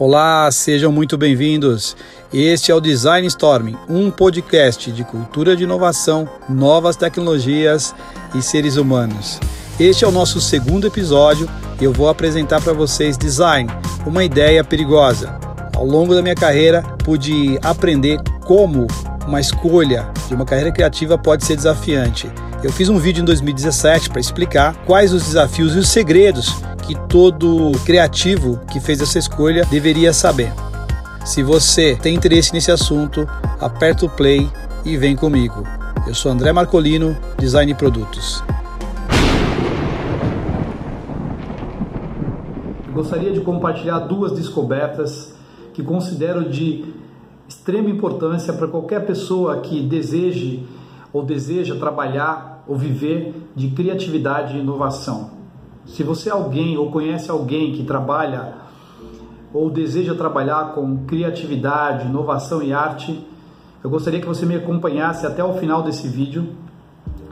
Olá, 0.00 0.48
sejam 0.52 0.92
muito 0.92 1.18
bem-vindos. 1.18 1.96
Este 2.32 2.70
é 2.70 2.74
o 2.74 2.80
Design 2.80 3.26
Storming, 3.26 3.76
um 3.88 4.12
podcast 4.12 4.92
de 4.92 5.02
cultura 5.02 5.56
de 5.56 5.64
inovação, 5.64 6.28
novas 6.48 6.94
tecnologias 6.94 7.92
e 8.32 8.40
seres 8.40 8.76
humanos. 8.76 9.40
Este 9.80 10.04
é 10.04 10.08
o 10.08 10.12
nosso 10.12 10.40
segundo 10.40 10.86
episódio 10.86 11.50
e 11.80 11.84
eu 11.84 11.92
vou 11.92 12.08
apresentar 12.08 12.62
para 12.62 12.72
vocês 12.72 13.18
design, 13.18 13.68
uma 14.06 14.22
ideia 14.22 14.62
perigosa. 14.62 15.36
Ao 15.74 15.84
longo 15.84 16.14
da 16.14 16.22
minha 16.22 16.36
carreira, 16.36 16.80
pude 17.04 17.58
aprender 17.60 18.20
como 18.44 18.86
uma 19.26 19.40
escolha 19.40 20.12
de 20.28 20.34
uma 20.36 20.44
carreira 20.44 20.70
criativa 20.70 21.18
pode 21.18 21.44
ser 21.44 21.56
desafiante. 21.56 22.30
Eu 22.62 22.72
fiz 22.72 22.88
um 22.88 22.98
vídeo 22.98 23.22
em 23.22 23.24
2017 23.24 24.10
para 24.10 24.20
explicar 24.20 24.76
quais 24.84 25.12
os 25.12 25.24
desafios 25.24 25.74
e 25.76 25.78
os 25.78 25.88
segredos 25.88 26.50
que 26.86 26.94
todo 27.08 27.72
criativo 27.84 28.58
que 28.72 28.80
fez 28.80 29.00
essa 29.00 29.18
escolha 29.18 29.64
deveria 29.66 30.12
saber. 30.12 30.52
Se 31.24 31.42
você 31.42 31.96
tem 31.96 32.14
interesse 32.14 32.52
nesse 32.52 32.70
assunto, 32.70 33.28
aperta 33.60 34.06
o 34.06 34.10
play 34.10 34.48
e 34.84 34.96
vem 34.96 35.14
comigo. 35.14 35.62
Eu 36.06 36.14
sou 36.14 36.32
André 36.32 36.52
Marcolino, 36.52 37.16
Design 37.38 37.72
Produtos. 37.74 38.42
gostaria 42.98 43.32
de 43.32 43.40
compartilhar 43.40 44.00
duas 44.00 44.32
descobertas 44.32 45.32
que 45.72 45.84
considero 45.84 46.50
de 46.50 46.84
extrema 47.48 47.88
importância 47.88 48.52
para 48.52 48.66
qualquer 48.66 49.06
pessoa 49.06 49.60
que 49.60 49.80
deseje 49.80 50.66
ou 51.12 51.22
deseja 51.24 51.76
trabalhar 51.76 52.64
ou 52.66 52.76
viver 52.76 53.48
de 53.54 53.68
criatividade 53.70 54.56
e 54.56 54.60
inovação. 54.60 55.30
Se 55.86 56.02
você 56.02 56.28
é 56.28 56.32
alguém 56.32 56.76
ou 56.76 56.90
conhece 56.90 57.30
alguém 57.30 57.72
que 57.72 57.84
trabalha 57.84 58.54
ou 59.52 59.70
deseja 59.70 60.14
trabalhar 60.14 60.74
com 60.74 61.04
criatividade, 61.06 62.06
inovação 62.06 62.62
e 62.62 62.72
arte, 62.72 63.26
eu 63.82 63.88
gostaria 63.88 64.20
que 64.20 64.26
você 64.26 64.44
me 64.44 64.56
acompanhasse 64.56 65.26
até 65.26 65.42
o 65.42 65.54
final 65.54 65.82
desse 65.82 66.06
vídeo, 66.06 66.48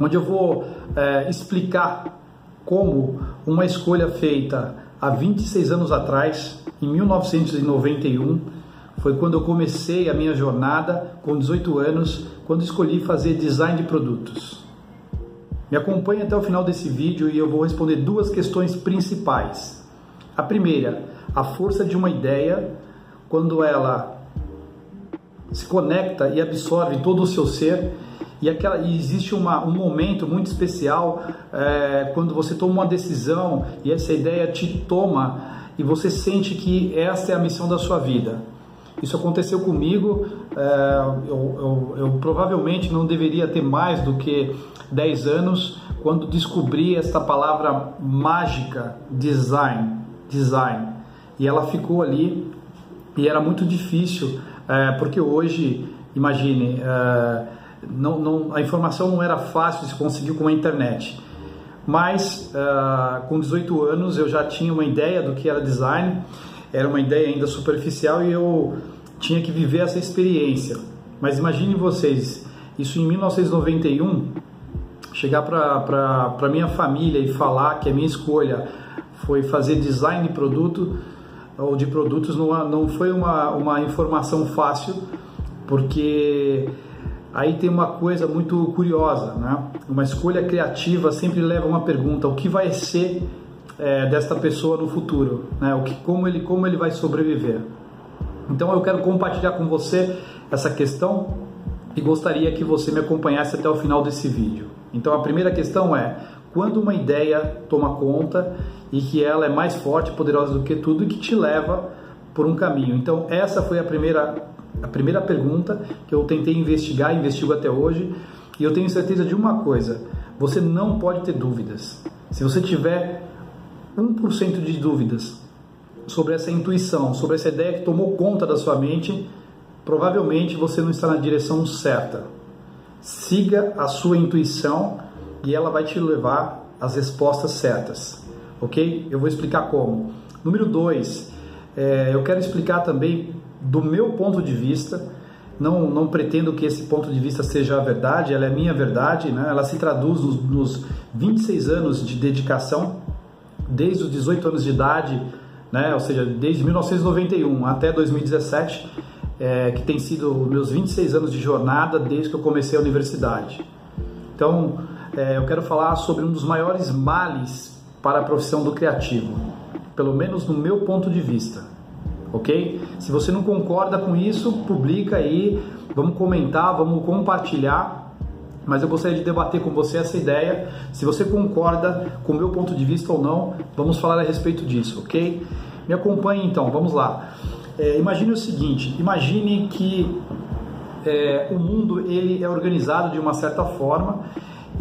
onde 0.01 0.17
eu 0.17 0.23
vou 0.23 0.65
é, 0.95 1.29
explicar 1.29 2.19
como 2.65 3.21
uma 3.47 3.65
escolha 3.65 4.09
feita 4.09 4.75
há 5.01 5.11
26 5.11 5.71
anos 5.73 5.93
atrás, 5.93 6.63
em 6.81 6.89
1991, 6.89 8.41
foi 8.99 9.17
quando 9.17 9.35
eu 9.35 9.43
comecei 9.43 10.09
a 10.09 10.15
minha 10.15 10.35
jornada 10.35 11.19
com 11.23 11.39
18 11.39 11.79
anos, 11.79 12.27
quando 12.47 12.63
escolhi 12.63 13.01
fazer 13.01 13.35
design 13.35 13.77
de 13.79 13.89
produtos. 13.89 14.65
Me 15.71 15.77
acompanhe 15.77 16.23
até 16.23 16.37
o 16.37 16.43
final 16.43 16.63
desse 16.63 16.89
vídeo 16.89 17.29
e 17.29 17.37
eu 17.37 17.51
vou 17.51 17.63
responder 17.63 17.97
duas 17.97 18.31
questões 18.31 18.77
principais. 18.77 19.85
A 20.37 20.43
primeira, 20.43 21.05
a 21.35 21.43
força 21.43 21.85
de 21.85 21.97
uma 21.97 22.09
ideia 22.09 22.71
quando 23.29 23.65
ela 23.65 24.23
se 25.51 25.67
conecta 25.67 26.29
e 26.29 26.41
absorve 26.41 26.99
todo 26.99 27.23
o 27.23 27.27
seu 27.27 27.47
ser 27.47 27.93
e, 28.41 28.49
aquela, 28.49 28.79
e 28.79 28.97
existe 28.97 29.35
uma, 29.35 29.65
um 29.65 29.71
momento 29.71 30.27
muito 30.27 30.47
especial 30.47 31.25
é, 31.53 32.11
quando 32.15 32.35
você 32.35 32.55
toma 32.55 32.73
uma 32.75 32.87
decisão 32.87 33.65
e 33.83 33.91
essa 33.91 34.13
ideia 34.13 34.47
te 34.47 34.85
toma 34.87 35.57
e 35.79 35.83
você 35.83 36.11
sente 36.11 36.55
que 36.55 36.97
essa 36.97 37.33
é 37.33 37.35
a 37.35 37.39
missão 37.39 37.69
da 37.69 37.79
sua 37.79 37.99
vida. 37.99 38.41
Isso 39.03 39.17
aconteceu 39.17 39.61
comigo. 39.61 40.27
É, 40.57 41.05
eu, 41.29 41.57
eu, 41.59 41.95
eu, 41.99 42.11
provavelmente 42.21 42.93
não 42.93 43.07
deveria 43.07 43.47
ter 43.47 43.63
mais 43.63 44.01
do 44.01 44.15
que 44.15 44.57
10 44.91 45.27
anos 45.27 45.79
quando 46.03 46.27
descobri 46.27 46.97
esta 46.97 47.21
palavra 47.21 47.95
mágica, 48.01 48.97
design, 49.11 49.99
design. 50.29 50.89
E 51.39 51.47
ela 51.47 51.67
ficou 51.67 52.03
ali 52.03 52.51
e 53.17 53.29
era 53.29 53.41
muito 53.41 53.65
difícil, 53.65 54.41
é, 54.69 54.93
porque 54.93 55.21
hoje, 55.21 55.87
imagine, 56.15 56.81
é, 56.81 57.47
não, 57.89 58.19
não, 58.19 58.55
a 58.55 58.61
informação 58.61 59.11
não 59.11 59.23
era 59.23 59.37
fácil 59.37 59.83
de 59.83 59.93
se 59.93 59.95
conseguir 59.95 60.35
com 60.35 60.49
a 60.49 60.53
internet. 60.53 61.21
Mas 61.89 62.53
com 63.29 63.39
18 63.39 63.85
anos 63.85 64.19
eu 64.19 64.29
já 64.29 64.43
tinha 64.43 64.73
uma 64.73 64.85
ideia 64.85 65.23
do 65.23 65.37
que 65.37 65.49
era 65.49 65.61
design 65.61 66.21
era 66.73 66.89
uma 66.89 67.01
ideia 67.01 67.29
ainda 67.29 67.47
superficial 67.47 68.23
e 68.23 68.33
eu 68.33 68.77
tinha 69.19 69.41
que 69.43 69.51
viver 69.51 69.79
essa 69.79 69.99
experiência. 69.99 70.79
Mas 71.21 71.39
imagine 71.39 71.75
vocês, 71.75 72.47
isso 72.79 72.99
em 72.99 73.07
1991, 73.07 74.33
chegar 75.13 75.43
para 75.43 76.49
minha 76.51 76.69
família 76.69 77.19
e 77.19 77.33
falar 77.33 77.77
que 77.77 77.89
a 77.89 77.93
minha 77.93 78.07
escolha 78.07 78.69
foi 79.25 79.43
fazer 79.43 79.77
design 79.77 80.29
de 80.29 80.35
produto 80.35 80.99
ou 81.59 81.75
de 81.75 81.87
produtos 81.87 82.37
não, 82.37 82.69
não 82.69 82.89
foi 82.89 83.11
uma, 83.11 83.51
uma 83.51 83.81
informação 83.81 84.47
fácil, 84.47 84.95
porque 85.67 86.69
aí 87.33 87.55
tem 87.55 87.71
uma 87.71 87.87
coisa 87.87 88.27
muito 88.27 88.73
curiosa, 88.77 89.35
né? 89.35 89.59
Uma 89.89 90.03
escolha 90.03 90.43
criativa 90.45 91.11
sempre 91.13 91.41
leva 91.41 91.67
uma 91.67 91.81
pergunta: 91.81 92.29
o 92.29 92.35
que 92.35 92.49
vai 92.49 92.71
ser 92.73 93.23
é, 93.79 94.07
desta 94.07 94.35
pessoa 94.35 94.77
no 94.77 94.89
futuro, 94.89 95.45
né? 95.61 95.75
O 95.75 95.83
que, 95.83 95.95
como 95.97 96.29
ele, 96.29 96.41
como 96.41 96.67
ele 96.67 96.77
vai 96.77 96.91
sobreviver. 96.91 97.61
Então 98.51 98.73
eu 98.73 98.81
quero 98.81 98.99
compartilhar 98.99 99.53
com 99.53 99.67
você 99.67 100.19
essa 100.51 100.71
questão 100.71 101.35
e 101.95 102.01
gostaria 102.01 102.53
que 102.53 102.63
você 102.63 102.93
me 102.93 103.01
acompanhasse 103.01 103.57
até 103.57 103.69
o 103.69 103.77
final 103.77 104.03
desse 104.03 104.29
vídeo. 104.29 104.67
Então 104.93 105.13
a 105.15 105.21
primeira 105.21 105.51
questão 105.51 105.97
é 105.97 106.17
quando 106.53 106.81
uma 106.81 106.95
ideia 106.95 107.41
toma 107.69 107.97
conta 107.97 108.57
e 108.93 109.01
que 109.01 109.23
ela 109.23 109.47
é 109.47 109.49
mais 109.49 109.75
forte, 109.77 110.11
poderosa 110.13 110.55
do 110.55 110.63
que 110.63 110.77
tudo 110.77 111.05
e 111.05 111.07
que 111.07 111.19
te 111.19 111.35
leva 111.35 111.91
por 112.33 112.47
um 112.47 112.55
caminho. 112.55 112.95
Então 112.95 113.27
essa 113.29 113.63
foi 113.63 113.79
a 113.79 113.85
primeira 113.85 114.47
a 114.83 114.89
primeira 114.89 115.23
pergunta 115.23 115.81
que 116.07 116.15
eu 116.15 116.25
tentei 116.25 116.55
investigar, 116.55 117.15
investigo 117.15 117.55
até 117.55 117.71
hoje, 117.71 118.15
e 118.61 118.65
eu 118.65 118.75
tenho 118.75 118.89
certeza 118.91 119.25
de 119.25 119.35
uma 119.35 119.63
coisa: 119.63 120.03
você 120.39 120.61
não 120.61 120.99
pode 120.99 121.23
ter 121.23 121.33
dúvidas. 121.33 122.05
Se 122.31 122.45
você 122.45 122.61
tiver 122.61 123.23
1% 123.97 124.63
de 124.63 124.79
dúvidas 124.79 125.46
sobre 126.07 126.35
essa 126.35 126.51
intuição, 126.51 127.15
sobre 127.15 127.37
essa 127.37 127.49
ideia 127.49 127.75
que 127.75 127.85
tomou 127.85 128.17
conta 128.17 128.47
da 128.47 128.57
sua 128.57 128.77
mente, 128.77 129.29
provavelmente 129.85 130.57
você 130.57 130.81
não 130.81 130.91
está 130.91 131.09
na 131.09 131.17
direção 131.17 131.67
certa. 131.67 132.25
Siga 133.01 133.75
a 133.77 133.89
sua 133.89 134.17
intuição 134.17 134.99
e 135.45 135.55
ela 135.55 135.71
vai 135.71 135.85
te 135.85 135.99
levar 136.01 136.67
às 136.81 136.97
respostas 136.97 137.53
certas, 137.53 138.25
ok? 138.61 139.07
Eu 139.11 139.19
vou 139.19 139.29
explicar 139.29 139.71
como. 139.71 140.13
Número 140.45 140.67
2, 140.67 141.33
é, 141.77 142.11
eu 142.13 142.23
quero 142.23 142.41
explicar 142.41 142.81
também 142.81 143.35
do 143.61 143.83
meu 143.83 144.13
ponto 144.13 144.43
de 144.43 144.53
vista. 144.53 145.15
Não, 145.59 145.89
não 145.89 146.09
pretendo 146.09 146.53
que 146.53 146.67
esse 146.67 146.83
ponto 146.83 147.11
de 147.11 147.19
vista 147.19 147.43
seja 147.43 147.79
a 147.79 147.81
verdade, 147.83 148.35
ela 148.35 148.45
é 148.45 148.51
minha 148.51 148.75
verdade, 148.75 149.33
né? 149.33 149.47
ela 149.49 149.65
se 149.65 149.79
traduz 149.79 150.21
nos, 150.21 150.43
nos 150.43 150.85
26 151.15 151.71
anos 151.71 152.07
de 152.07 152.15
dedicação 152.17 152.97
desde 153.69 154.05
os 154.05 154.11
18 154.11 154.49
anos 154.49 154.65
de 154.65 154.71
idade, 154.71 155.21
né, 155.73 155.93
ou 155.95 156.01
seja, 156.01 156.25
desde 156.25 156.65
1991 156.65 157.67
até 157.67 157.93
2017, 157.93 158.91
é, 159.39 159.71
que 159.73 159.83
tem 159.83 159.99
sido 159.99 160.35
meus 160.35 160.71
26 160.71 161.15
anos 161.15 161.33
de 161.33 161.41
jornada 161.41 161.99
desde 161.99 162.31
que 162.31 162.35
eu 162.35 162.41
comecei 162.41 162.79
a 162.79 162.81
universidade. 162.81 163.65
Então, 164.35 164.79
é, 165.17 165.37
eu 165.37 165.47
quero 165.47 165.63
falar 165.63 165.97
sobre 165.97 166.25
um 166.25 166.33
dos 166.33 166.45
maiores 166.45 166.91
males 166.91 167.77
para 168.03 168.21
a 168.21 168.23
profissão 168.23 168.63
do 168.63 168.73
criativo, 168.73 169.35
pelo 169.95 170.15
menos 170.15 170.47
no 170.47 170.57
meu 170.57 170.81
ponto 170.81 171.11
de 171.11 171.21
vista, 171.21 171.65
ok? 172.33 172.81
Se 172.99 173.11
você 173.11 173.33
não 173.33 173.43
concorda 173.43 173.99
com 173.99 174.15
isso, 174.15 174.53
publica 174.67 175.17
aí, 175.17 175.63
vamos 175.95 176.17
comentar, 176.17 176.77
vamos 176.77 177.05
compartilhar 177.05 178.06
mas 178.67 178.83
eu 178.83 178.89
gostaria 178.89 179.17
de 179.17 179.25
debater 179.25 179.61
com 179.61 179.71
você 179.71 179.99
essa 179.99 180.17
ideia. 180.17 180.69
Se 180.93 181.05
você 181.05 181.25
concorda 181.25 182.19
com 182.25 182.33
o 182.33 182.37
meu 182.37 182.51
ponto 182.51 182.75
de 182.75 182.85
vista 182.85 183.13
ou 183.13 183.23
não, 183.23 183.55
vamos 183.77 183.99
falar 183.99 184.19
a 184.21 184.25
respeito 184.25 184.65
disso, 184.65 185.01
ok? 185.05 185.47
Me 185.87 185.95
acompanhe 185.95 186.45
então, 186.45 186.71
vamos 186.71 186.93
lá. 186.93 187.33
É, 187.79 187.99
imagine 187.99 188.33
o 188.33 188.37
seguinte: 188.37 188.97
imagine 188.99 189.69
que 189.69 190.21
é, 191.05 191.49
o 191.51 191.59
mundo 191.59 192.01
ele 192.01 192.43
é 192.43 192.49
organizado 192.49 193.13
de 193.13 193.19
uma 193.19 193.33
certa 193.33 193.65
forma 193.65 194.25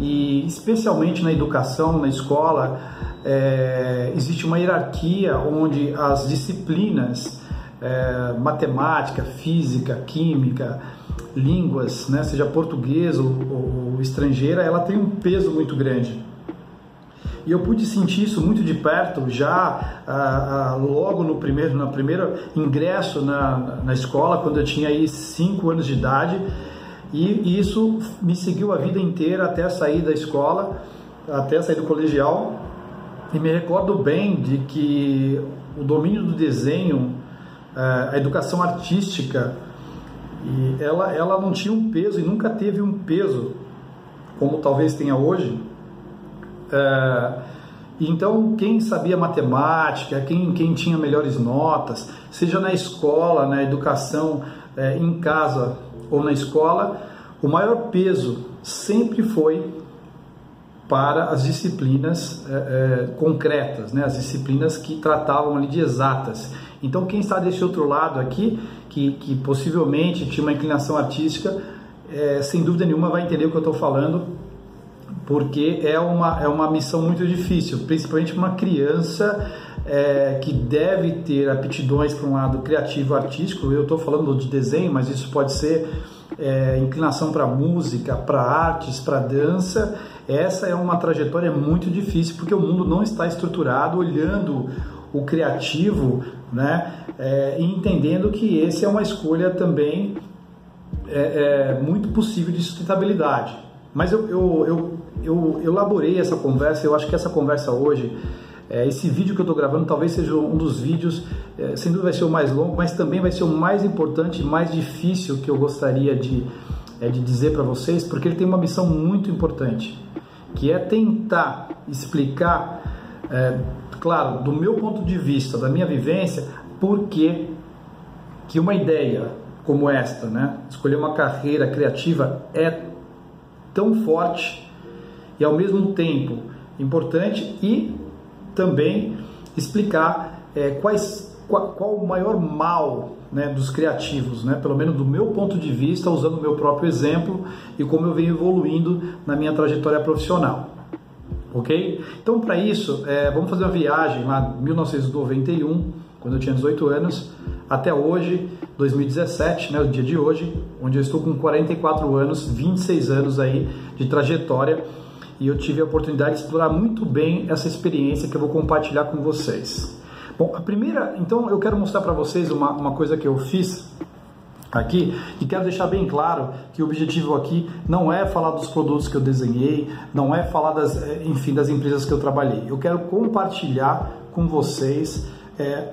e 0.00 0.44
especialmente 0.46 1.22
na 1.22 1.32
educação, 1.32 1.98
na 1.98 2.08
escola, 2.08 2.80
é, 3.24 4.12
existe 4.14 4.44
uma 4.44 4.58
hierarquia 4.58 5.38
onde 5.38 5.94
as 5.94 6.28
disciplinas 6.28 7.40
é, 7.86 8.38
matemática, 8.38 9.22
física, 9.22 10.02
química, 10.06 10.80
línguas, 11.34 12.08
né, 12.08 12.24
seja 12.24 12.44
português 12.46 13.18
ou, 13.18 13.26
ou, 13.26 13.92
ou, 13.94 14.00
estrangeira, 14.00 14.62
ela 14.62 14.80
tem 14.80 14.98
um 14.98 15.10
peso 15.10 15.50
muito 15.50 15.76
grande. 15.76 16.24
E 17.46 17.52
eu 17.52 17.60
pude 17.60 17.86
sentir 17.86 18.24
isso 18.24 18.40
muito 18.44 18.64
de 18.64 18.74
perto 18.74 19.30
já 19.30 20.02
ah, 20.04 20.72
ah, 20.72 20.74
logo 20.74 21.22
no 21.22 21.36
primeiro, 21.36 21.76
no 21.76 21.88
primeiro 21.92 22.34
ingresso 22.56 23.22
na, 23.22 23.78
na 23.84 23.94
escola, 23.94 24.38
quando 24.38 24.58
eu 24.58 24.64
tinha 24.64 24.88
aí 24.88 25.06
5 25.06 25.70
anos 25.70 25.86
de 25.86 25.92
idade. 25.92 26.40
E 27.12 27.56
isso 27.56 28.00
me 28.20 28.34
seguiu 28.34 28.72
a 28.72 28.76
vida 28.76 28.98
inteira 28.98 29.44
até 29.44 29.68
sair 29.68 30.02
da 30.02 30.12
escola, 30.12 30.82
até 31.28 31.62
sair 31.62 31.76
do 31.76 31.84
colegial. 31.84 32.60
E 33.32 33.38
me 33.38 33.52
recordo 33.52 33.96
bem 33.96 34.34
de 34.34 34.58
que 34.58 35.40
o 35.78 35.84
domínio 35.84 36.24
do 36.24 36.32
desenho 36.32 37.14
a 37.76 38.16
educação 38.16 38.62
artística 38.62 39.54
e 40.44 40.82
ela, 40.82 41.12
ela 41.12 41.40
não 41.40 41.52
tinha 41.52 41.74
um 41.74 41.90
peso 41.90 42.18
e 42.18 42.22
nunca 42.22 42.48
teve 42.48 42.80
um 42.80 42.92
peso 43.00 43.52
como 44.38 44.58
talvez 44.58 44.94
tenha 44.94 45.16
hoje. 45.16 45.60
É, 46.70 47.32
então, 48.00 48.54
quem 48.56 48.80
sabia 48.80 49.16
matemática, 49.16 50.20
quem, 50.20 50.52
quem 50.52 50.74
tinha 50.74 50.98
melhores 50.98 51.38
notas, 51.38 52.10
seja 52.30 52.60
na 52.60 52.72
escola, 52.72 53.46
na 53.46 53.62
educação, 53.62 54.42
é, 54.76 54.96
em 54.96 55.18
casa 55.20 55.78
ou 56.10 56.22
na 56.22 56.32
escola, 56.32 57.00
o 57.42 57.48
maior 57.48 57.88
peso 57.90 58.46
sempre 58.62 59.22
foi 59.22 59.64
para 60.88 61.24
as 61.26 61.44
disciplinas 61.44 62.44
é, 62.48 62.52
é, 62.52 63.06
concretas, 63.18 63.92
né? 63.92 64.04
as 64.04 64.14
disciplinas 64.14 64.76
que 64.78 64.96
tratavam 64.96 65.56
ali 65.56 65.66
de 65.66 65.80
exatas. 65.80 66.50
Então, 66.82 67.06
quem 67.06 67.20
está 67.20 67.38
desse 67.38 67.64
outro 67.64 67.86
lado 67.88 68.20
aqui, 68.20 68.58
que, 68.88 69.12
que 69.12 69.34
possivelmente 69.36 70.26
tinha 70.26 70.44
uma 70.44 70.52
inclinação 70.52 70.96
artística, 70.96 71.56
é, 72.12 72.40
sem 72.42 72.62
dúvida 72.62 72.84
nenhuma 72.84 73.08
vai 73.08 73.22
entender 73.22 73.46
o 73.46 73.50
que 73.50 73.56
eu 73.56 73.60
estou 73.60 73.74
falando, 73.74 74.26
porque 75.26 75.80
é 75.82 75.98
uma, 75.98 76.40
é 76.40 76.46
uma 76.46 76.70
missão 76.70 77.02
muito 77.02 77.26
difícil, 77.26 77.80
principalmente 77.80 78.32
para 78.32 78.38
uma 78.38 78.54
criança 78.54 79.52
é, 79.84 80.38
que 80.40 80.52
deve 80.52 81.12
ter 81.22 81.48
aptidões 81.50 82.14
para 82.14 82.28
um 82.28 82.34
lado 82.34 82.58
criativo 82.58 83.14
artístico. 83.14 83.72
Eu 83.72 83.82
estou 83.82 83.98
falando 83.98 84.36
de 84.36 84.46
desenho, 84.46 84.92
mas 84.92 85.08
isso 85.08 85.30
pode 85.30 85.52
ser 85.52 85.88
é, 86.38 86.78
inclinação 86.78 87.32
para 87.32 87.46
música, 87.46 88.14
para 88.14 88.40
artes, 88.40 89.00
para 89.00 89.20
dança. 89.20 89.98
Essa 90.28 90.66
é 90.66 90.74
uma 90.74 90.96
trajetória 90.96 91.52
muito 91.52 91.88
difícil 91.88 92.34
porque 92.36 92.54
o 92.54 92.60
mundo 92.60 92.84
não 92.84 93.02
está 93.02 93.26
estruturado 93.26 93.98
olhando 93.98 94.68
o 95.12 95.22
criativo, 95.24 96.24
né, 96.52 96.92
é, 97.18 97.56
e 97.58 97.64
entendendo 97.64 98.30
que 98.30 98.58
esse 98.58 98.84
é 98.84 98.88
uma 98.88 99.02
escolha 99.02 99.50
também 99.50 100.16
é, 101.08 101.74
é 101.78 101.80
muito 101.80 102.08
possível 102.08 102.52
de 102.52 102.62
sustentabilidade. 102.62 103.56
Mas 103.94 104.12
eu, 104.12 104.28
eu, 104.28 104.66
eu, 104.66 104.98
eu, 105.24 105.62
elaborei 105.64 106.18
essa 106.18 106.36
conversa, 106.36 106.86
eu 106.86 106.94
acho 106.94 107.06
que 107.06 107.14
essa 107.14 107.30
conversa 107.30 107.70
hoje, 107.70 108.14
é, 108.68 108.86
esse 108.86 109.08
vídeo 109.08 109.34
que 109.34 109.40
eu 109.40 109.44
estou 109.44 109.56
gravando 109.56 109.86
talvez 109.86 110.12
seja 110.12 110.34
um 110.34 110.56
dos 110.56 110.80
vídeos, 110.80 111.22
é, 111.58 111.76
sem 111.76 111.92
dúvida 111.92 112.10
vai 112.10 112.12
ser 112.12 112.24
o 112.24 112.28
mais 112.28 112.52
longo, 112.52 112.76
mas 112.76 112.92
também 112.92 113.20
vai 113.20 113.32
ser 113.32 113.44
o 113.44 113.48
mais 113.48 113.84
importante 113.84 114.42
mais 114.42 114.70
difícil 114.72 115.38
que 115.38 115.50
eu 115.50 115.56
gostaria 115.56 116.14
de, 116.14 116.44
é, 117.00 117.08
de 117.08 117.20
dizer 117.20 117.52
para 117.52 117.62
vocês, 117.62 118.04
porque 118.04 118.28
ele 118.28 118.36
tem 118.36 118.46
uma 118.46 118.58
missão 118.58 118.86
muito 118.86 119.30
importante, 119.30 119.98
que 120.54 120.70
é 120.70 120.78
tentar 120.78 121.68
explicar, 121.88 122.82
é, 123.30 123.58
claro, 124.00 124.42
do 124.42 124.52
meu 124.52 124.74
ponto 124.74 125.04
de 125.04 125.18
vista, 125.18 125.58
da 125.58 125.68
minha 125.68 125.86
vivência, 125.86 126.46
por 126.80 127.08
que, 127.08 127.48
que 128.48 128.60
uma 128.60 128.74
ideia 128.74 129.30
como 129.64 129.90
esta, 129.90 130.26
né, 130.26 130.58
escolher 130.70 130.96
uma 130.96 131.14
carreira 131.14 131.68
criativa 131.68 132.42
é 132.54 132.82
tão 133.74 134.04
forte 134.04 134.70
e 135.38 135.44
ao 135.44 135.54
mesmo 135.54 135.92
tempo 135.92 136.38
importante 136.78 137.58
e 137.62 137.94
também 138.54 139.18
explicar 139.56 140.40
é, 140.54 140.70
quais, 140.70 141.25
qual, 141.48 141.68
qual, 141.68 141.94
o 141.94 142.06
maior 142.06 142.40
mal 142.40 143.16
né, 143.32 143.48
dos 143.48 143.70
criativos, 143.70 144.44
né, 144.44 144.54
pelo 144.54 144.76
menos 144.76 144.96
do 144.96 145.04
meu 145.04 145.26
ponto 145.26 145.58
de 145.58 145.72
vista, 145.72 146.10
usando 146.10 146.38
o 146.38 146.40
meu 146.40 146.54
próprio 146.54 146.88
exemplo 146.88 147.44
e 147.78 147.84
como 147.84 148.06
eu 148.06 148.14
venho 148.14 148.34
evoluindo 148.34 149.02
na 149.26 149.36
minha 149.36 149.52
trajetória 149.52 150.00
profissional. 150.00 150.70
Ok? 151.54 152.04
Então, 152.22 152.40
para 152.40 152.56
isso, 152.56 153.04
é, 153.06 153.30
vamos 153.30 153.48
fazer 153.48 153.64
uma 153.64 153.72
viagem 153.72 154.24
lá 154.24 154.54
em 154.58 154.62
1991, 154.62 155.92
quando 156.20 156.34
eu 156.34 156.40
tinha 156.40 156.54
18 156.54 156.86
anos, 156.88 157.30
até 157.68 157.92
hoje, 157.92 158.48
2017, 158.76 159.72
né, 159.72 159.80
o 159.80 159.88
dia 159.88 160.02
de 160.02 160.16
hoje, 160.18 160.54
onde 160.82 160.98
eu 160.98 161.02
estou 161.02 161.20
com 161.20 161.34
44 161.34 162.14
anos, 162.14 162.46
26 162.46 163.10
anos 163.10 163.40
aí 163.40 163.68
de 163.96 164.06
trajetória 164.06 164.84
e 165.38 165.48
eu 165.48 165.56
tive 165.58 165.80
a 165.80 165.84
oportunidade 165.84 166.36
de 166.36 166.42
explorar 166.42 166.68
muito 166.68 167.04
bem 167.04 167.46
essa 167.48 167.68
experiência 167.68 168.28
que 168.28 168.36
eu 168.36 168.40
vou 168.40 168.48
compartilhar 168.48 169.04
com 169.04 169.18
vocês. 169.18 169.96
Bom, 170.38 170.52
a 170.54 170.60
primeira, 170.60 171.14
então 171.18 171.48
eu 171.48 171.58
quero 171.58 171.78
mostrar 171.78 172.02
para 172.02 172.12
vocês 172.12 172.50
uma, 172.50 172.70
uma 172.70 172.92
coisa 172.92 173.16
que 173.16 173.26
eu 173.26 173.38
fiz 173.38 173.88
aqui 174.70 175.18
e 175.40 175.46
quero 175.46 175.62
deixar 175.62 175.86
bem 175.86 176.06
claro 176.06 176.50
que 176.74 176.82
o 176.82 176.84
objetivo 176.84 177.34
aqui 177.34 177.70
não 177.88 178.12
é 178.12 178.26
falar 178.26 178.50
dos 178.50 178.68
produtos 178.68 179.08
que 179.08 179.14
eu 179.14 179.20
desenhei, 179.20 179.90
não 180.12 180.34
é 180.34 180.42
falar 180.42 180.72
das, 180.72 181.02
eh, 181.02 181.22
enfim, 181.24 181.54
das 181.54 181.70
empresas 181.70 182.04
que 182.04 182.12
eu 182.12 182.20
trabalhei. 182.20 182.64
Eu 182.68 182.76
quero 182.76 182.98
compartilhar 182.98 184.12
com 184.32 184.46
vocês 184.46 185.26
é, 185.58 185.92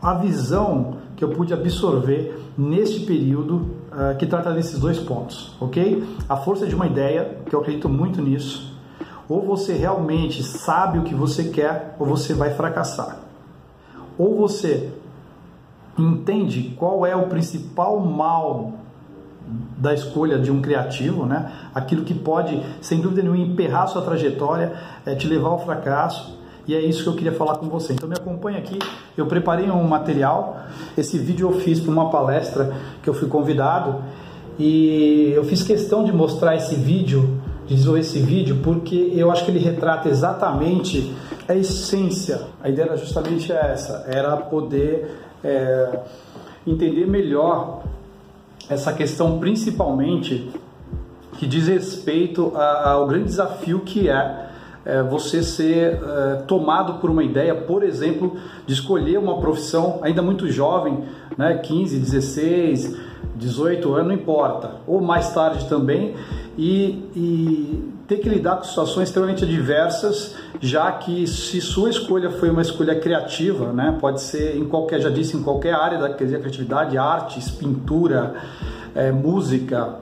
a 0.00 0.14
visão 0.14 0.98
que 1.16 1.24
eu 1.24 1.30
pude 1.30 1.52
absorver 1.52 2.40
neste 2.56 3.00
período 3.00 3.54
uh, 3.90 4.16
que 4.16 4.26
trata 4.26 4.52
desses 4.52 4.78
dois 4.78 4.98
pontos, 4.98 5.56
ok? 5.60 6.04
A 6.28 6.36
força 6.36 6.66
de 6.66 6.74
uma 6.74 6.86
ideia, 6.86 7.38
que 7.46 7.54
eu 7.54 7.60
acredito 7.60 7.88
muito 7.88 8.20
nisso, 8.20 8.76
ou 9.28 9.42
você 9.42 9.72
realmente 9.72 10.42
sabe 10.42 10.98
o 10.98 11.02
que 11.02 11.14
você 11.14 11.44
quer, 11.44 11.96
ou 11.98 12.06
você 12.06 12.34
vai 12.34 12.50
fracassar. 12.50 13.21
Ou 14.18 14.36
você 14.36 14.90
entende 15.98 16.74
qual 16.78 17.04
é 17.04 17.14
o 17.14 17.26
principal 17.26 18.00
mal 18.00 18.72
da 19.76 19.92
escolha 19.92 20.38
de 20.38 20.50
um 20.50 20.62
criativo, 20.62 21.26
né? 21.26 21.50
Aquilo 21.74 22.04
que 22.04 22.14
pode, 22.14 22.62
sem 22.80 23.00
dúvida 23.00 23.22
nenhuma, 23.22 23.42
emperrar 23.42 23.88
sua 23.88 24.02
trajetória, 24.02 24.72
é, 25.04 25.14
te 25.14 25.26
levar 25.26 25.48
ao 25.48 25.64
fracasso 25.64 26.38
e 26.66 26.74
é 26.74 26.80
isso 26.80 27.02
que 27.02 27.08
eu 27.08 27.14
queria 27.14 27.32
falar 27.32 27.56
com 27.56 27.68
você. 27.68 27.92
Então 27.92 28.08
me 28.08 28.14
acompanha 28.14 28.58
aqui. 28.58 28.78
Eu 29.16 29.26
preparei 29.26 29.70
um 29.70 29.82
material. 29.84 30.58
Esse 30.96 31.18
vídeo 31.18 31.50
eu 31.50 31.60
fiz 31.60 31.80
para 31.80 31.90
uma 31.90 32.10
palestra 32.10 32.72
que 33.02 33.08
eu 33.10 33.14
fui 33.14 33.28
convidado 33.28 33.96
e 34.58 35.32
eu 35.34 35.44
fiz 35.44 35.62
questão 35.62 36.04
de 36.04 36.12
mostrar 36.12 36.54
esse 36.54 36.74
vídeo, 36.76 37.40
de 37.41 37.41
desenvolver 37.66 38.00
esse 38.00 38.18
vídeo, 38.18 38.60
porque 38.62 39.12
eu 39.14 39.30
acho 39.30 39.44
que 39.44 39.50
ele 39.50 39.58
retrata 39.58 40.08
exatamente 40.08 41.14
a 41.48 41.54
essência. 41.54 42.42
A 42.62 42.68
ideia 42.68 42.86
era 42.86 42.96
justamente 42.96 43.52
essa, 43.52 44.04
era 44.08 44.36
poder 44.36 45.10
é, 45.42 46.00
entender 46.66 47.06
melhor 47.06 47.82
essa 48.68 48.92
questão, 48.92 49.38
principalmente 49.38 50.50
que 51.38 51.46
diz 51.46 51.66
respeito 51.66 52.52
ao 52.56 53.06
grande 53.06 53.24
desafio 53.24 53.80
que 53.80 54.08
é 54.08 54.50
é, 54.84 55.02
você 55.02 55.42
ser 55.42 56.00
é, 56.02 56.34
tomado 56.46 56.94
por 56.94 57.08
uma 57.10 57.22
ideia, 57.22 57.54
por 57.54 57.82
exemplo, 57.82 58.36
de 58.66 58.72
escolher 58.72 59.18
uma 59.18 59.38
profissão 59.38 60.00
ainda 60.02 60.22
muito 60.22 60.50
jovem, 60.50 61.04
né, 61.36 61.58
15, 61.58 61.98
16, 61.98 62.96
18 63.36 63.94
anos, 63.94 64.06
não 64.08 64.14
importa, 64.14 64.76
ou 64.86 65.00
mais 65.00 65.32
tarde 65.32 65.68
também, 65.68 66.14
e, 66.56 67.08
e 67.16 67.92
ter 68.06 68.18
que 68.18 68.28
lidar 68.28 68.56
com 68.56 68.64
situações 68.64 69.08
extremamente 69.08 69.44
adversas, 69.44 70.34
já 70.60 70.90
que 70.92 71.26
se 71.26 71.60
sua 71.60 71.88
escolha 71.90 72.30
foi 72.30 72.50
uma 72.50 72.62
escolha 72.62 72.98
criativa, 72.98 73.72
né, 73.72 73.96
pode 74.00 74.20
ser 74.20 74.56
em 74.56 74.64
qualquer, 74.64 75.00
já 75.00 75.08
disse, 75.08 75.36
em 75.36 75.42
qualquer 75.42 75.74
área 75.74 75.98
da 75.98 76.10
criatividade, 76.10 76.98
artes, 76.98 77.50
pintura, 77.50 78.34
é, 78.94 79.10
música, 79.10 79.96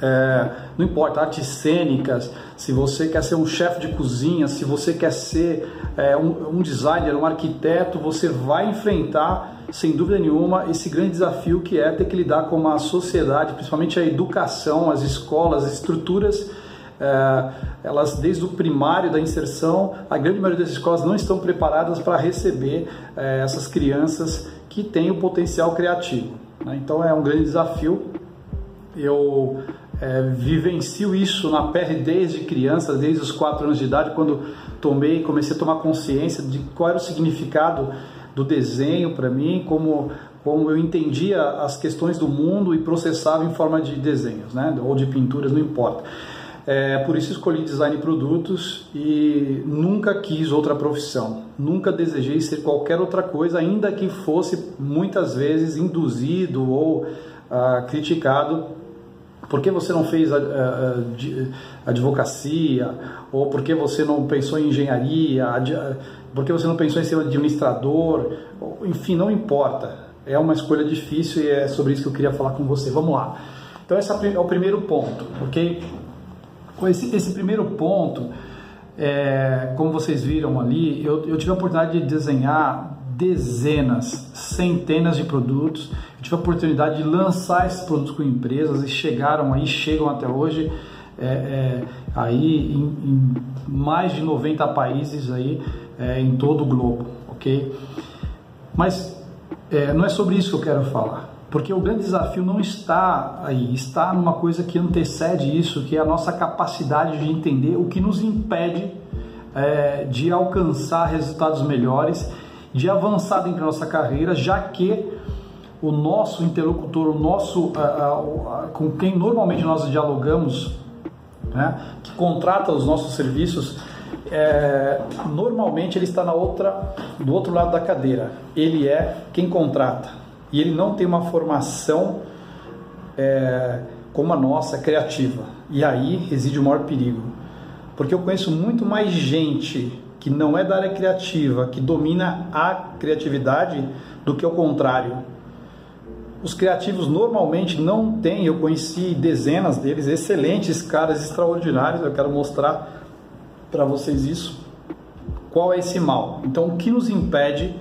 é, 0.00 0.50
não 0.76 0.84
importa, 0.84 1.20
artes 1.20 1.46
cênicas, 1.46 2.30
se 2.56 2.72
você 2.72 3.08
quer 3.08 3.22
ser 3.22 3.34
um 3.34 3.46
chefe 3.46 3.80
de 3.80 3.88
cozinha, 3.94 4.46
se 4.48 4.64
você 4.64 4.92
quer 4.92 5.12
ser 5.12 5.68
é, 5.96 6.16
um, 6.16 6.58
um, 6.58 6.62
designer, 6.62 7.14
um 7.14 7.24
arquiteto, 7.24 7.98
você 7.98 8.28
vai 8.28 8.68
enfrentar, 8.68 9.62
sem 9.70 9.92
dúvida 9.92 10.18
nenhuma, 10.18 10.66
esse 10.70 10.88
grande 10.88 11.10
desafio 11.10 11.60
que 11.60 11.78
é 11.80 11.90
ter 11.92 12.04
que 12.04 12.16
lidar 12.16 12.44
com 12.44 12.56
uma 12.56 12.78
sociedade, 12.78 13.54
principalmente 13.54 13.98
a 13.98 14.04
educação, 14.04 14.90
as 14.90 15.02
escolas, 15.02 15.64
as 15.64 15.74
estruturas. 15.74 16.50
É, 16.98 17.50
elas 17.84 18.18
desde 18.18 18.44
o 18.44 18.48
primário 18.48 19.12
da 19.12 19.20
inserção, 19.20 19.94
a 20.08 20.16
grande 20.16 20.40
maioria 20.40 20.64
das 20.64 20.72
escolas 20.72 21.04
não 21.04 21.14
estão 21.14 21.38
preparadas 21.38 21.98
para 21.98 22.16
receber 22.16 22.88
é, 23.16 23.40
essas 23.42 23.66
crianças 23.66 24.48
que 24.68 24.82
têm 24.82 25.10
o 25.10 25.16
potencial 25.16 25.74
criativo. 25.74 26.34
Né? 26.64 26.76
Então 26.82 27.04
é 27.04 27.12
um 27.12 27.22
grande 27.22 27.44
desafio. 27.44 28.10
Eu 28.96 29.62
é, 30.00 30.22
vivencio 30.22 31.14
isso 31.14 31.50
na 31.50 31.68
pele 31.68 32.02
desde 32.02 32.40
criança, 32.40 32.94
desde 32.96 33.22
os 33.22 33.32
quatro 33.32 33.64
anos 33.64 33.78
de 33.78 33.84
idade, 33.84 34.10
quando 34.14 34.40
tomei, 34.80 35.22
comecei 35.22 35.56
a 35.56 35.58
tomar 35.58 35.76
consciência 35.76 36.42
de 36.42 36.58
qual 36.74 36.90
era 36.90 36.98
o 36.98 37.00
significado 37.00 37.92
do 38.34 38.44
desenho 38.44 39.14
para 39.14 39.30
mim, 39.30 39.64
como 39.66 40.10
como 40.44 40.70
eu 40.70 40.78
entendia 40.78 41.42
as 41.42 41.76
questões 41.76 42.18
do 42.18 42.28
mundo 42.28 42.72
e 42.72 42.78
processava 42.78 43.44
em 43.44 43.52
forma 43.52 43.80
de 43.80 43.96
desenhos, 43.96 44.54
né, 44.54 44.78
ou 44.80 44.94
de 44.94 45.04
pinturas, 45.04 45.50
não 45.50 45.58
importa. 45.58 46.04
É, 46.64 46.98
por 46.98 47.16
isso 47.16 47.32
escolhi 47.32 47.64
design 47.64 47.96
e 47.96 47.98
produtos 47.98 48.86
e 48.94 49.60
nunca 49.66 50.20
quis 50.20 50.52
outra 50.52 50.76
profissão. 50.76 51.46
Nunca 51.58 51.90
desejei 51.90 52.40
ser 52.40 52.58
qualquer 52.58 53.00
outra 53.00 53.24
coisa, 53.24 53.58
ainda 53.58 53.90
que 53.90 54.08
fosse 54.08 54.72
muitas 54.78 55.34
vezes 55.34 55.76
induzido 55.76 56.70
ou 56.70 57.06
ah, 57.50 57.84
criticado 57.88 58.66
por 59.48 59.60
que 59.60 59.70
você 59.70 59.92
não 59.92 60.04
fez 60.04 60.30
advocacia? 61.84 62.90
Ou 63.32 63.46
por 63.46 63.62
que 63.62 63.74
você 63.74 64.04
não 64.04 64.26
pensou 64.26 64.58
em 64.58 64.68
engenharia? 64.68 65.46
Por 66.34 66.44
que 66.44 66.52
você 66.52 66.66
não 66.66 66.76
pensou 66.76 67.00
em 67.00 67.04
ser 67.04 67.18
administrador? 67.18 68.32
Enfim, 68.84 69.16
não 69.16 69.30
importa. 69.30 70.06
é 70.26 70.36
uma 70.38 70.52
escolha 70.52 70.84
difícil 70.84 71.44
e 71.44 71.48
é 71.48 71.68
sobre 71.68 71.92
isso 71.92 72.02
que 72.02 72.08
eu 72.08 72.12
queria 72.12 72.32
falar 72.32 72.50
com 72.50 72.64
você. 72.64 72.90
Vamos 72.90 73.14
lá. 73.14 73.38
Então 73.84 73.96
esse 73.96 74.10
é 74.10 74.38
o 74.38 74.44
primeiro 74.44 74.80
ponto, 74.82 75.24
ok? 75.40 75.80
Esse, 76.88 77.14
esse 77.14 77.32
primeiro 77.32 77.64
ponto, 77.66 78.30
é, 78.98 79.72
como 79.76 79.92
vocês 79.92 80.24
viram 80.24 80.60
ali, 80.60 81.04
eu, 81.04 81.24
eu 81.28 81.38
tive 81.38 81.52
a 81.52 81.54
oportunidade 81.54 82.00
de 82.00 82.06
desenhar 82.06 82.95
dezenas, 83.16 84.30
centenas 84.34 85.16
de 85.16 85.24
produtos. 85.24 85.90
Eu 86.16 86.22
tive 86.22 86.36
a 86.36 86.38
oportunidade 86.38 87.02
de 87.02 87.02
lançar 87.02 87.66
esses 87.66 87.82
produtos 87.82 88.14
com 88.14 88.22
empresas 88.22 88.82
e 88.82 88.88
chegaram 88.88 89.54
aí, 89.54 89.66
chegam 89.66 90.08
até 90.08 90.26
hoje 90.26 90.70
é, 91.18 91.24
é, 91.24 91.84
aí 92.14 92.72
em, 92.72 92.82
em, 92.82 93.34
mais 93.66 94.12
de 94.12 94.20
90 94.20 94.68
países 94.68 95.30
aí 95.30 95.62
é, 95.98 96.20
em 96.20 96.36
todo 96.36 96.62
o 96.62 96.66
globo, 96.66 97.06
ok? 97.28 97.74
Mas 98.74 99.16
é, 99.70 99.94
não 99.94 100.04
é 100.04 100.10
sobre 100.10 100.34
isso 100.34 100.50
que 100.50 100.56
eu 100.56 100.74
quero 100.74 100.84
falar, 100.90 101.30
porque 101.50 101.72
o 101.72 101.80
grande 101.80 102.00
desafio 102.00 102.44
não 102.44 102.60
está 102.60 103.40
aí, 103.44 103.72
está 103.72 104.12
numa 104.12 104.34
coisa 104.34 104.62
que 104.62 104.78
antecede 104.78 105.56
isso, 105.56 105.84
que 105.84 105.96
é 105.96 106.00
a 106.00 106.04
nossa 106.04 106.32
capacidade 106.32 107.18
de 107.18 107.30
entender 107.30 107.76
o 107.76 107.86
que 107.86 107.98
nos 107.98 108.20
impede 108.20 108.92
é, 109.54 110.04
de 110.04 110.30
alcançar 110.30 111.06
resultados 111.06 111.62
melhores, 111.62 112.30
de 112.76 112.90
avançar 112.90 113.40
dentro 113.40 113.60
da 113.60 113.66
nossa 113.66 113.86
carreira, 113.86 114.34
já 114.34 114.60
que 114.60 115.10
o 115.80 115.90
nosso 115.90 116.44
interlocutor, 116.44 117.08
o 117.08 117.18
nosso 117.18 117.72
com 118.74 118.90
quem 118.92 119.16
normalmente 119.16 119.64
nós 119.64 119.90
dialogamos 119.90 120.76
né, 121.54 121.80
que 122.02 122.12
contrata 122.12 122.70
os 122.72 122.84
nossos 122.84 123.14
serviços, 123.14 123.78
é, 124.30 125.00
normalmente 125.26 125.96
ele 125.96 126.04
está 126.04 126.22
na 126.22 126.34
outra, 126.34 126.94
do 127.18 127.32
outro 127.32 127.52
lado 127.52 127.72
da 127.72 127.80
cadeira. 127.80 128.32
Ele 128.54 128.86
é 128.86 129.22
quem 129.32 129.48
contrata 129.48 130.10
e 130.52 130.60
ele 130.60 130.74
não 130.74 130.92
tem 130.92 131.06
uma 131.06 131.22
formação 131.30 132.20
é, 133.16 133.80
como 134.12 134.34
a 134.34 134.36
nossa, 134.36 134.76
criativa. 134.78 135.44
E 135.70 135.82
aí 135.82 136.16
reside 136.28 136.58
o 136.58 136.62
maior 136.62 136.80
perigo, 136.80 137.22
porque 137.96 138.12
eu 138.12 138.18
conheço 138.18 138.50
muito 138.50 138.84
mais 138.84 139.10
gente 139.10 140.04
que 140.26 140.30
não 140.30 140.58
é 140.58 140.64
da 140.64 140.74
área 140.74 140.90
criativa, 140.90 141.68
que 141.68 141.80
domina 141.80 142.48
a 142.52 142.74
criatividade, 142.98 143.88
do 144.24 144.34
que 144.34 144.44
o 144.44 144.50
contrário 144.50 145.22
os 146.42 146.52
criativos 146.52 147.08
normalmente 147.08 147.80
não 147.80 148.20
têm, 148.20 148.46
eu 148.46 148.58
conheci 148.58 149.14
dezenas 149.14 149.78
deles, 149.78 150.06
excelentes 150.06 150.82
caras 150.82 151.24
extraordinários, 151.24 152.04
eu 152.04 152.12
quero 152.12 152.30
mostrar 152.30 153.04
para 153.70 153.84
vocês 153.84 154.24
isso. 154.24 154.60
Qual 155.50 155.72
é 155.72 155.78
esse 155.78 155.98
mal? 155.98 156.42
Então, 156.44 156.66
o 156.66 156.76
que 156.76 156.90
nos 156.90 157.08
impede, 157.08 157.74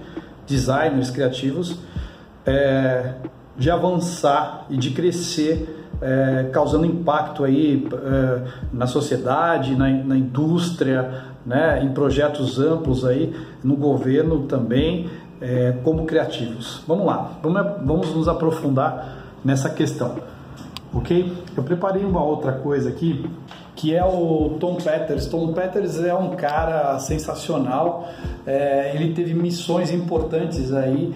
designers 0.48 1.10
criativos, 1.10 1.78
é, 2.46 3.14
de 3.58 3.70
avançar 3.70 4.66
e 4.70 4.78
de 4.78 4.92
crescer, 4.92 5.88
é, 6.02 6.50
causando 6.52 6.86
impacto 6.86 7.44
aí 7.44 7.88
é, 7.92 8.42
na 8.72 8.88
sociedade, 8.88 9.76
na, 9.76 9.90
na 9.90 10.18
indústria, 10.18 11.35
né, 11.46 11.84
em 11.84 11.94
projetos 11.94 12.60
amplos 12.60 13.06
aí, 13.06 13.34
no 13.64 13.76
governo 13.76 14.44
também, 14.44 15.10
é, 15.42 15.74
como 15.84 16.06
criativos. 16.06 16.84
Vamos 16.88 17.06
lá, 17.06 17.32
vamos, 17.42 17.62
vamos 17.84 18.16
nos 18.16 18.28
aprofundar 18.28 19.24
nessa 19.44 19.70
questão, 19.70 20.16
ok? 20.94 21.32
Eu 21.56 21.64
preparei 21.64 22.04
uma 22.04 22.24
outra 22.24 22.54
coisa 22.54 22.90
aqui 22.90 23.30
que 23.76 23.94
é 23.94 24.04
o 24.06 24.56
Tom 24.58 24.76
Peters. 24.76 25.26
Tom 25.26 25.52
Peters 25.52 26.00
é 26.00 26.16
um 26.16 26.30
cara 26.38 26.98
sensacional, 26.98 28.08
é, 28.48 28.94
ele 28.96 29.14
teve 29.14 29.34
missões 29.34 29.92
importantes 29.92 30.72
aí 30.72 31.14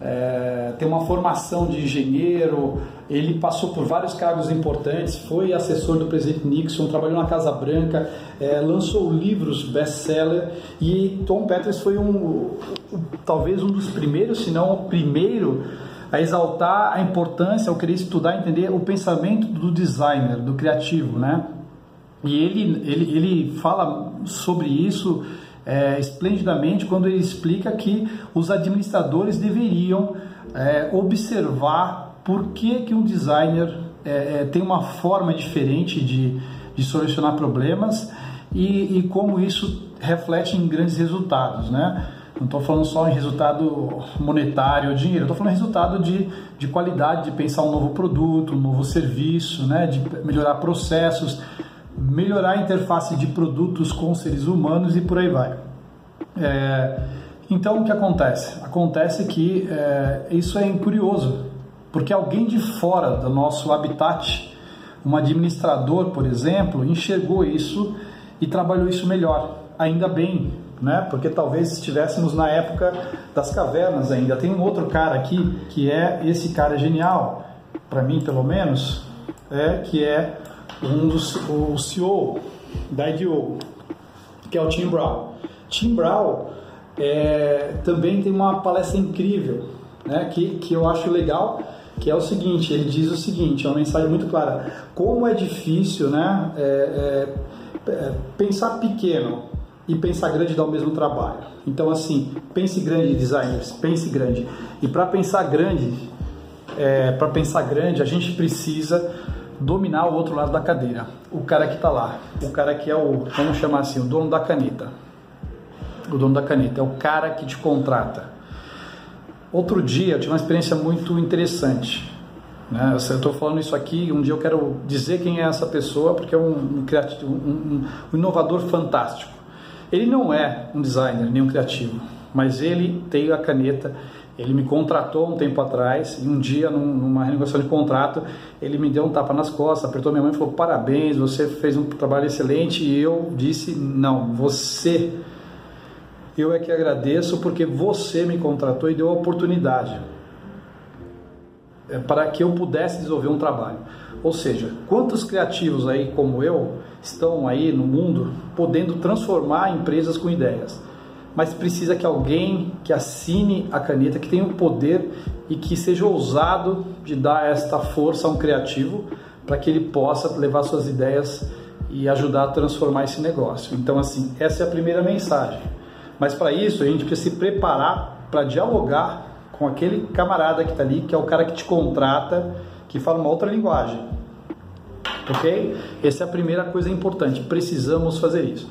é, 0.00 0.72
tem 0.78 0.88
uma 0.88 1.04
formação 1.04 1.66
de 1.66 1.82
engenheiro, 1.82 2.80
ele 3.10 3.40
passou 3.40 3.70
por 3.70 3.84
vários 3.84 4.14
cargos 4.14 4.50
importantes, 4.50 5.16
foi 5.16 5.52
assessor 5.52 5.98
do 5.98 6.06
presidente 6.06 6.46
Nixon, 6.46 6.86
trabalhou 6.86 7.20
na 7.20 7.26
Casa 7.26 7.50
Branca, 7.50 8.08
é, 8.40 8.60
lançou 8.60 9.12
livros 9.12 9.64
best-seller 9.64 10.50
e 10.80 11.22
Tom 11.26 11.44
Peters 11.44 11.80
foi 11.80 11.98
um, 11.98 12.50
talvez 13.26 13.62
um 13.64 13.66
dos 13.66 13.90
primeiros, 13.90 14.44
se 14.44 14.52
não 14.52 14.72
o 14.72 14.76
primeiro, 14.84 15.64
a 16.12 16.20
exaltar 16.20 16.92
a 16.92 17.00
importância, 17.00 17.68
ao 17.68 17.76
querer 17.76 17.94
estudar, 17.94 18.38
entender 18.38 18.70
o 18.70 18.78
pensamento 18.78 19.46
do 19.48 19.72
designer, 19.72 20.36
do 20.36 20.54
criativo, 20.54 21.18
né? 21.18 21.46
E 22.22 22.44
ele, 22.44 22.90
ele, 22.90 23.16
ele 23.16 23.58
fala 23.58 24.12
sobre 24.24 24.68
isso 24.68 25.24
é, 25.64 25.98
esplendidamente 25.98 26.86
quando 26.86 27.06
ele 27.06 27.18
explica 27.18 27.72
que 27.72 28.08
os 28.34 28.50
administradores 28.50 29.38
deveriam 29.38 30.16
é, 30.54 30.90
observar 30.92 32.09
por 32.24 32.48
que, 32.48 32.82
que 32.82 32.94
um 32.94 33.02
designer 33.02 33.76
é, 34.04 34.40
é 34.40 34.44
tem 34.44 34.62
uma 34.62 34.82
forma 34.82 35.32
diferente 35.34 36.04
de, 36.04 36.40
de 36.74 36.82
solucionar 36.82 37.34
problemas 37.34 38.10
e, 38.52 38.98
e, 38.98 39.02
como 39.04 39.38
isso 39.38 39.90
reflete 40.00 40.56
em 40.56 40.66
grandes 40.66 40.96
resultados, 40.96 41.70
né? 41.70 42.08
Não 42.40 42.46
estou 42.46 42.60
falando 42.62 42.86
só 42.86 43.06
em 43.06 43.12
resultado 43.12 44.02
monetário, 44.18 44.94
dinheiro, 44.94 45.24
estou 45.24 45.36
falando 45.36 45.52
em 45.52 45.58
resultado 45.58 46.02
de, 46.02 46.26
de 46.58 46.68
qualidade, 46.68 47.24
de 47.24 47.32
pensar 47.32 47.62
um 47.62 47.70
novo 47.70 47.90
produto, 47.90 48.54
um 48.54 48.58
novo 48.58 48.82
serviço, 48.82 49.66
né? 49.66 49.86
de 49.86 50.00
melhorar 50.24 50.54
processos, 50.54 51.42
melhorar 51.98 52.52
a 52.52 52.56
interface 52.62 53.14
de 53.14 53.26
produtos 53.26 53.92
com 53.92 54.14
seres 54.14 54.46
humanos 54.46 54.96
e 54.96 55.02
por 55.02 55.18
aí 55.18 55.28
vai. 55.28 55.54
É, 56.40 57.00
então, 57.50 57.82
o 57.82 57.84
que 57.84 57.92
acontece? 57.92 58.58
Acontece 58.64 59.26
que 59.26 59.68
é, 59.70 60.28
isso 60.30 60.58
é 60.58 60.66
curioso, 60.70 61.49
porque 61.92 62.12
alguém 62.12 62.46
de 62.46 62.58
fora 62.58 63.16
do 63.16 63.28
nosso 63.28 63.72
habitat, 63.72 64.54
um 65.04 65.16
administrador, 65.16 66.10
por 66.10 66.26
exemplo, 66.26 66.84
enxergou 66.84 67.44
isso 67.44 67.96
e 68.40 68.46
trabalhou 68.46 68.88
isso 68.88 69.06
melhor. 69.06 69.58
Ainda 69.78 70.08
bem, 70.08 70.52
né? 70.80 71.06
Porque 71.10 71.28
talvez 71.28 71.72
estivéssemos 71.72 72.34
na 72.34 72.48
época 72.48 72.92
das 73.34 73.50
cavernas 73.54 74.12
ainda. 74.12 74.36
Tem 74.36 74.54
um 74.54 74.62
outro 74.62 74.86
cara 74.86 75.16
aqui 75.16 75.58
que 75.70 75.90
é 75.90 76.20
esse 76.24 76.50
cara 76.50 76.76
genial, 76.76 77.44
para 77.88 78.02
mim 78.02 78.20
pelo 78.20 78.44
menos, 78.44 79.02
é 79.50 79.78
que 79.78 80.04
é 80.04 80.38
um 80.82 81.08
dos, 81.08 81.36
o 81.48 81.76
CEO 81.76 82.38
da 82.90 83.10
IDEO, 83.10 83.58
que 84.50 84.56
é 84.56 84.62
o 84.62 84.68
Tim 84.68 84.88
Brown. 84.88 85.30
Tim 85.68 85.94
Brown 85.94 86.46
é, 86.98 87.74
também 87.84 88.22
tem 88.22 88.32
uma 88.32 88.60
palestra 88.60 88.98
incrível, 88.98 89.70
né, 90.04 90.30
que, 90.32 90.58
que 90.58 90.74
eu 90.74 90.88
acho 90.88 91.10
legal, 91.10 91.62
que 92.00 92.10
é 92.10 92.14
o 92.14 92.20
seguinte, 92.20 92.72
ele 92.72 92.88
diz 92.88 93.10
o 93.10 93.16
seguinte, 93.16 93.66
é 93.66 93.68
uma 93.68 93.76
mensagem 93.76 94.08
muito 94.08 94.26
clara, 94.26 94.88
como 94.94 95.26
é 95.26 95.34
difícil 95.34 96.08
né, 96.08 96.50
é, 96.56 97.28
é, 97.86 97.90
é 97.92 98.12
pensar 98.38 98.80
pequeno 98.80 99.44
e 99.86 99.94
pensar 99.94 100.30
grande 100.30 100.54
dá 100.54 100.64
o 100.64 100.70
mesmo 100.70 100.90
trabalho. 100.92 101.50
Então 101.66 101.90
assim, 101.90 102.32
pense 102.54 102.80
grande 102.80 103.14
designers, 103.14 103.70
pense 103.72 104.08
grande. 104.08 104.48
E 104.80 104.88
para 104.88 105.04
pensar 105.06 105.42
grande, 105.44 105.92
é, 106.78 107.12
para 107.12 107.28
pensar 107.28 107.62
grande, 107.62 108.00
a 108.00 108.06
gente 108.06 108.32
precisa 108.32 109.14
dominar 109.60 110.06
o 110.08 110.14
outro 110.14 110.34
lado 110.34 110.50
da 110.50 110.60
cadeira. 110.60 111.06
O 111.30 111.42
cara 111.42 111.68
que 111.68 111.74
está 111.74 111.90
lá, 111.90 112.18
o 112.42 112.50
cara 112.50 112.74
que 112.74 112.90
é 112.90 112.96
o, 112.96 113.26
vamos 113.36 113.58
chamar 113.58 113.80
assim, 113.80 114.00
o 114.00 114.04
dono 114.04 114.30
da 114.30 114.40
caneta. 114.40 114.88
O 116.10 116.16
dono 116.16 116.34
da 116.34 116.42
caneta 116.42 116.80
é 116.80 116.82
o 116.82 116.90
cara 116.98 117.30
que 117.30 117.44
te 117.44 117.58
contrata. 117.58 118.39
Outro 119.52 119.82
dia 119.82 120.14
eu 120.14 120.20
tive 120.20 120.32
uma 120.32 120.36
experiência 120.36 120.76
muito 120.76 121.18
interessante. 121.18 122.10
Né? 122.70 122.90
Eu 122.92 122.96
estou 122.96 123.32
falando 123.32 123.58
isso 123.58 123.74
aqui, 123.74 124.12
um 124.12 124.22
dia 124.22 124.32
eu 124.32 124.38
quero 124.38 124.76
dizer 124.86 125.20
quem 125.20 125.40
é 125.40 125.42
essa 125.42 125.66
pessoa, 125.66 126.14
porque 126.14 126.34
é 126.34 126.38
um, 126.38 126.52
um, 126.52 126.86
um, 127.24 127.84
um 128.12 128.16
inovador 128.16 128.60
fantástico. 128.60 129.32
Ele 129.90 130.06
não 130.06 130.32
é 130.32 130.70
um 130.74 130.80
designer, 130.80 131.28
nem 131.30 131.42
um 131.42 131.48
criativo, 131.48 132.00
mas 132.32 132.62
ele 132.62 133.02
tem 133.10 133.32
a 133.32 133.38
caneta 133.38 133.92
ele 134.40 134.54
me 134.54 134.64
contratou 134.64 135.28
um 135.28 135.36
tempo 135.36 135.60
atrás 135.60 136.18
e 136.24 136.26
um 136.26 136.38
dia, 136.38 136.70
numa 136.70 137.24
renegociação 137.24 137.60
de 137.60 137.68
contrato, 137.68 138.22
ele 138.62 138.78
me 138.78 138.88
deu 138.88 139.04
um 139.04 139.10
tapa 139.10 139.34
nas 139.34 139.50
costas, 139.50 139.90
apertou 139.90 140.10
minha 140.10 140.22
mão 140.22 140.32
e 140.32 140.34
falou: 140.34 140.54
Parabéns, 140.54 141.18
você 141.18 141.46
fez 141.46 141.76
um 141.76 141.84
trabalho 141.84 142.24
excelente. 142.24 142.82
E 142.82 142.98
eu 142.98 143.30
disse: 143.36 143.72
Não, 143.72 144.32
você. 144.32 145.12
Eu 146.36 146.52
é 146.52 146.58
que 146.58 146.70
agradeço 146.70 147.38
porque 147.38 147.66
você 147.66 148.24
me 148.24 148.38
contratou 148.38 148.90
e 148.90 148.94
deu 148.94 149.08
a 149.08 149.12
oportunidade 149.12 149.98
é, 151.88 151.98
para 151.98 152.26
que 152.28 152.42
eu 152.42 152.52
pudesse 152.52 152.98
desenvolver 152.98 153.28
um 153.28 153.38
trabalho. 153.38 153.78
Ou 154.22 154.32
seja, 154.32 154.72
quantos 154.86 155.24
criativos 155.24 155.88
aí 155.88 156.12
como 156.14 156.42
eu 156.42 156.78
estão 157.02 157.48
aí 157.48 157.72
no 157.72 157.86
mundo 157.86 158.32
podendo 158.54 158.94
transformar 158.94 159.70
empresas 159.70 160.16
com 160.16 160.30
ideias? 160.30 160.80
mas 161.34 161.54
precisa 161.54 161.94
que 161.94 162.04
alguém 162.04 162.72
que 162.82 162.92
assine 162.92 163.68
a 163.70 163.78
caneta, 163.78 164.18
que 164.18 164.28
tenha 164.28 164.44
o 164.44 164.54
poder 164.54 165.10
e 165.48 165.56
que 165.56 165.76
seja 165.76 166.04
ousado 166.04 166.84
de 167.04 167.14
dar 167.14 167.48
esta 167.50 167.78
força 167.78 168.26
a 168.26 168.30
um 168.30 168.36
criativo 168.36 169.04
para 169.46 169.56
que 169.56 169.70
ele 169.70 169.80
possa 169.80 170.36
levar 170.36 170.62
suas 170.64 170.88
ideias 170.88 171.48
e 171.88 172.08
ajudar 172.08 172.44
a 172.44 172.48
transformar 172.48 173.04
esse 173.04 173.20
negócio. 173.20 173.76
Então, 173.76 173.98
assim, 173.98 174.32
essa 174.38 174.64
é 174.64 174.66
a 174.66 174.70
primeira 174.70 175.02
mensagem. 175.02 175.60
Mas 176.20 176.34
para 176.34 176.52
isso, 176.52 176.82
a 176.82 176.86
gente 176.86 177.06
precisa 177.06 177.30
se 177.30 177.36
preparar 177.36 178.28
para 178.30 178.44
dialogar 178.44 179.26
com 179.52 179.66
aquele 179.66 180.06
camarada 180.08 180.62
que 180.62 180.70
está 180.70 180.82
ali, 180.82 181.00
que 181.00 181.14
é 181.14 181.18
o 181.18 181.22
cara 181.22 181.46
que 181.46 181.52
te 181.52 181.64
contrata, 181.64 182.54
que 182.88 183.00
fala 183.00 183.18
uma 183.18 183.30
outra 183.30 183.50
linguagem. 183.50 184.06
Ok? 185.30 185.76
Essa 186.04 186.24
é 186.24 186.26
a 186.26 186.30
primeira 186.30 186.64
coisa 186.64 186.90
importante. 186.90 187.40
Precisamos 187.40 188.18
fazer 188.18 188.44
isso. 188.44 188.70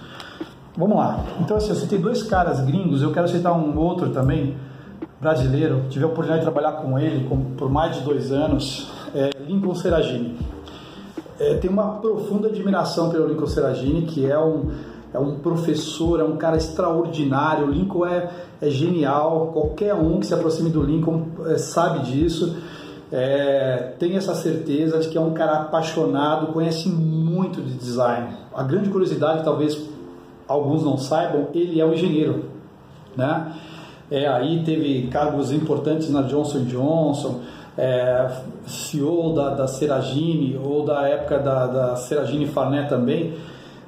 Vamos 0.78 0.96
lá. 0.96 1.26
Então, 1.42 1.58
assim, 1.58 1.70
eu 1.70 1.76
citei 1.76 1.98
dois 1.98 2.22
caras 2.22 2.62
gringos, 2.62 3.02
eu 3.02 3.12
quero 3.12 3.28
citar 3.28 3.52
um 3.52 3.78
outro 3.80 4.12
também, 4.12 4.56
brasileiro. 5.20 5.86
Tive 5.90 6.06
a 6.06 6.08
oportunidade 6.08 6.46
de 6.46 6.52
trabalhar 6.52 6.78
com 6.78 7.00
ele 7.00 7.28
por 7.58 7.70
mais 7.70 7.96
de 7.96 8.02
dois 8.02 8.32
anos, 8.32 8.92
é 9.16 9.32
Lincoln 9.48 9.74
Seragini. 9.74 10.38
É, 11.40 11.56
tenho 11.56 11.74
uma 11.74 11.94
profunda 12.00 12.48
admiração 12.48 13.10
pelo 13.10 13.28
Lincoln 13.28 13.48
Seragini, 13.48 14.04
que 14.04 14.30
é 14.30 14.38
um, 14.38 14.70
é 15.14 15.20
um 15.20 15.40
professor, 15.40 16.20
é 16.20 16.24
um 16.24 16.38
cara 16.38 16.58
extraordinário. 16.58 17.68
O 17.68 17.72
Lincoln 17.72 18.06
é, 18.06 18.30
é 18.62 18.70
genial, 18.70 19.52
qualquer 19.54 19.94
um 19.96 20.20
que 20.20 20.28
se 20.28 20.34
aproxime 20.34 20.70
do 20.70 20.84
Lincoln 20.84 21.28
é, 21.48 21.58
sabe 21.58 22.06
disso. 22.12 22.56
É, 23.12 23.94
tem 23.98 24.16
essa 24.16 24.36
certeza 24.36 25.00
de 25.00 25.10
que 25.10 25.18
é 25.18 25.22
um 25.22 25.34
cara 25.34 25.62
apaixonado, 25.62 26.54
conhece 26.54 26.88
muito 26.90 27.62
de 27.62 27.74
design. 27.74 28.36
A 28.54 28.62
grande 28.62 28.90
curiosidade, 28.90 29.44
talvez 29.44 29.90
alguns 30.48 30.84
não 30.84 30.98
saibam, 30.98 31.48
ele 31.54 31.82
é 31.82 31.86
um 31.86 31.94
engenheiro, 31.94 32.46
né? 33.16 33.54
É, 34.12 34.28
aí 34.28 34.64
teve 34.64 35.08
cargos 35.08 35.52
importantes 35.52 36.10
na 36.10 36.24
Johnson 36.24 36.66
Johnson, 36.66 37.42
é, 37.78 38.30
CEO 38.66 39.34
da, 39.34 39.52
da 39.52 39.68
Seragini 39.68 40.60
ou 40.64 40.84
da 40.84 41.08
época 41.08 41.38
da, 41.40 41.68
da 41.68 41.96
Seragini 41.96 42.48
Farnet 42.48 42.90
também. 42.90 43.36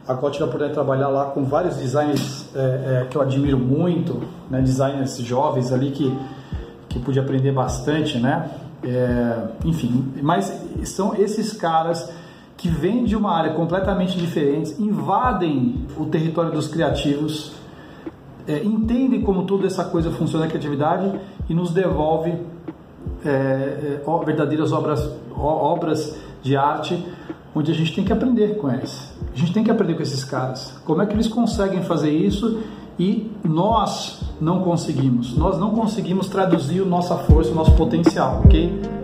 A 0.07 0.13
oportunidade 0.13 0.69
de 0.69 0.73
trabalhar 0.73 1.07
lá 1.09 1.25
com 1.25 1.43
vários 1.45 1.77
designers 1.77 2.49
é, 2.55 2.59
é, 3.03 3.07
que 3.09 3.15
eu 3.15 3.21
admiro 3.21 3.57
muito, 3.57 4.21
né? 4.49 4.61
designers 4.61 5.17
jovens 5.17 5.71
ali 5.71 5.91
que, 5.91 6.17
que 6.89 6.99
pude 6.99 7.19
aprender 7.19 7.51
bastante, 7.51 8.17
né? 8.17 8.49
É, 8.83 9.47
enfim, 9.63 10.11
mas 10.23 10.51
são 10.85 11.13
esses 11.15 11.53
caras 11.53 12.11
que 12.57 12.67
vêm 12.67 13.03
de 13.05 13.15
uma 13.15 13.31
área 13.31 13.53
completamente 13.53 14.17
diferente, 14.17 14.75
invadem 14.79 15.85
o 15.97 16.05
território 16.05 16.51
dos 16.51 16.67
criativos, 16.67 17.53
é, 18.47 18.63
entendem 18.63 19.21
como 19.21 19.45
toda 19.45 19.67
essa 19.67 19.83
coisa 19.83 20.11
funciona 20.11 20.45
a 20.45 20.47
criatividade 20.47 21.19
e 21.47 21.53
nos 21.53 21.71
devolve 21.71 22.31
é, 23.23 23.29
é, 23.29 24.01
verdadeiras 24.25 24.71
obras, 24.71 25.11
obras 25.35 26.17
de 26.41 26.55
arte 26.55 27.03
onde 27.55 27.71
a 27.71 27.75
gente 27.75 27.93
tem 27.93 28.03
que 28.03 28.13
aprender 28.13 28.57
com 28.57 28.71
eles. 28.71 29.11
A 29.33 29.37
gente 29.37 29.53
tem 29.53 29.63
que 29.63 29.71
aprender 29.71 29.95
com 29.95 30.03
esses 30.03 30.23
caras. 30.23 30.73
Como 30.85 31.01
é 31.01 31.05
que 31.05 31.13
eles 31.13 31.27
conseguem 31.27 31.83
fazer 31.83 32.11
isso 32.11 32.61
e 32.97 33.31
nós 33.43 34.21
não 34.39 34.61
conseguimos. 34.61 35.35
Nós 35.35 35.57
não 35.57 35.71
conseguimos 35.71 36.27
traduzir 36.27 36.81
a 36.81 36.85
nossa 36.85 37.15
força, 37.17 37.51
o 37.51 37.55
nosso 37.55 37.73
potencial, 37.73 38.41
ok? 38.45 39.00